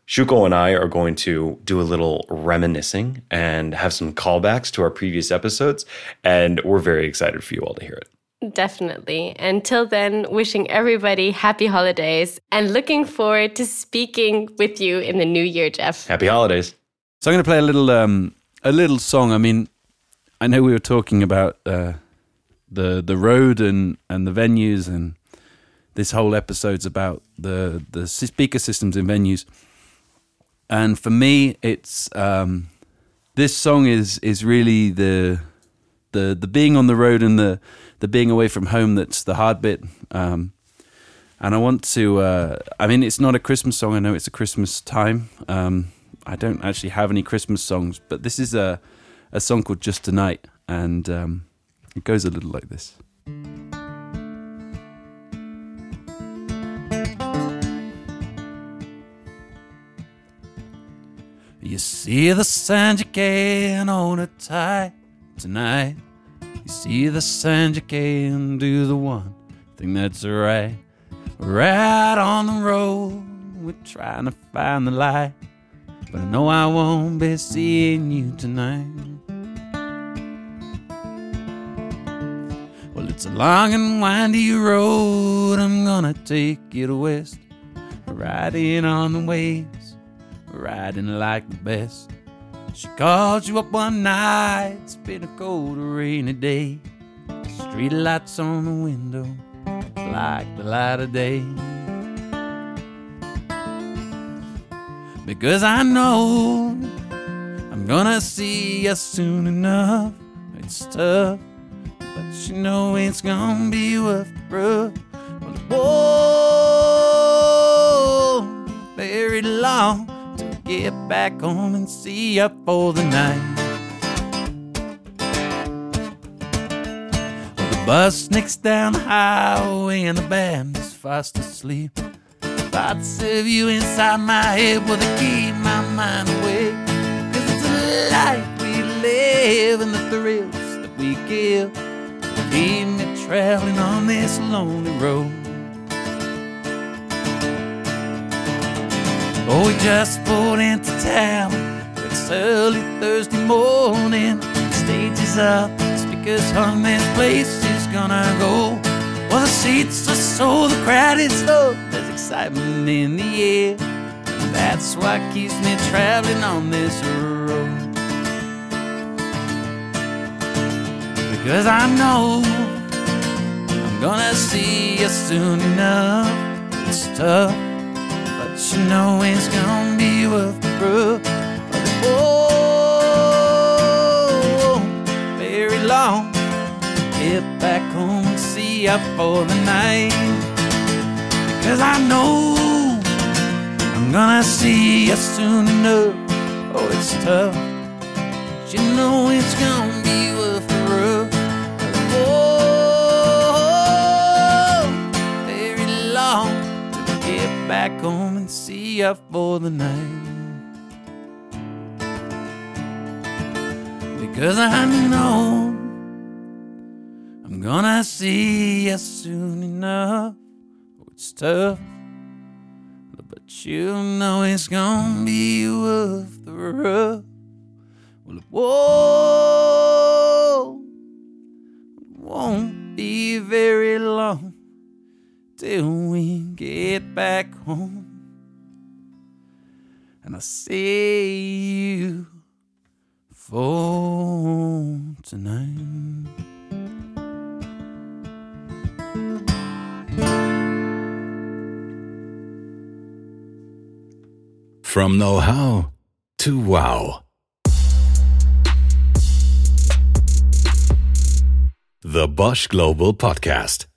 [0.08, 4.84] Shuko and I are going to do a little reminiscing and have some callbacks to
[4.84, 5.84] our previous episodes,
[6.24, 8.54] and we're very excited for you all to hear it.
[8.54, 9.36] Definitely.
[9.40, 15.26] Until then, wishing everybody happy holidays and looking forward to speaking with you in the
[15.26, 16.06] new year, Geoff.
[16.06, 16.76] Happy holidays.
[17.22, 19.32] So I'm going to play a little um, a little song.
[19.32, 19.70] I mean,
[20.42, 21.94] I know we were talking about uh,
[22.72, 25.16] the the road and and the venues, and
[25.96, 29.46] this whole episode's about the the speaker systems in venues.
[30.70, 32.70] And for me, it's um,
[33.36, 35.42] this song is is really the
[36.12, 37.60] the the being on the road and the
[38.00, 39.84] the being away from home that's the hard bit.
[40.12, 40.54] Um,
[41.40, 42.20] and I want to.
[42.20, 43.96] Uh, I mean, it's not a Christmas song.
[43.96, 45.30] I know it's a Christmas time.
[45.48, 45.92] Um,
[46.30, 48.80] I don't actually have any Christmas songs, but this is a
[49.32, 51.46] a song called "Just Tonight," and um,
[51.96, 52.96] it goes a little like this.
[61.62, 64.94] You see the sand you can hold it tight
[65.36, 65.96] tonight.
[66.44, 69.34] You see the sand you can do the one
[69.78, 70.78] thing that's right.
[71.40, 73.24] Right on the road,
[73.56, 75.34] we're trying to find the light.
[76.12, 78.86] But I know I won't be seeing you tonight.
[82.96, 85.60] Well, it's a long and windy road.
[85.60, 87.38] I'm gonna take it west.
[88.08, 89.98] Riding on the waves,
[90.52, 92.10] riding like the best.
[92.74, 94.80] She called you up one night.
[94.84, 96.80] It's been a cold, rainy day.
[97.58, 99.28] Street lights on the window,
[99.96, 101.44] like the light of day.
[105.30, 106.70] Because I know
[107.72, 110.12] I'm gonna see you soon enough.
[110.58, 111.40] It's tough,
[112.00, 114.50] but you know it's gonna be worth it
[115.70, 115.76] be
[118.98, 120.08] very long
[120.38, 123.56] to get back home and see you for the night.
[127.70, 132.00] The bus sneaks down the highway and the band is fast asleep.
[132.72, 136.76] Thoughts of you inside my head will they keep my mind awake.
[137.34, 141.74] Cause it's a life we live and the thrills that we give
[142.52, 145.32] keep me traveling on this lonely road.
[149.52, 151.52] Oh, we just pulled into town.
[151.98, 154.42] It's early Thursday morning.
[154.72, 156.84] Stage is up, speakers hung.
[156.84, 158.80] This place is gonna go.
[159.30, 161.89] Well, the seats are so, the crowd is low.
[162.30, 163.76] Excitement in the air.
[164.54, 167.92] That's what keeps me traveling on this road.
[171.32, 176.30] Because I know I'm gonna see you soon enough.
[176.88, 177.56] It's tough,
[178.38, 182.16] but you know it's gonna be worth the won't be oh,
[185.40, 186.32] very long.
[187.18, 190.39] Get back home and see you for the night.
[191.70, 192.58] Because I know
[193.94, 196.16] I'm gonna see you soon enough.
[196.74, 197.54] Oh, it's tough.
[197.54, 201.30] But you know it's gonna be worth the road.
[202.18, 203.50] Oh,
[205.46, 206.50] very long
[206.92, 210.26] to get back home and see you for the night.
[214.20, 215.78] Because I know
[217.46, 220.34] I'm gonna see you soon enough.
[221.20, 221.78] It's tough,
[223.12, 227.26] but you know it's gonna be worth the rough.
[228.50, 229.52] Well,
[231.98, 234.54] it won't be very long
[235.58, 238.06] till we get back home.
[240.24, 242.28] And I see you
[243.34, 246.19] for tonight.
[254.90, 255.92] From know how
[256.40, 257.24] to wow.
[262.02, 263.89] The Bosch Global Podcast.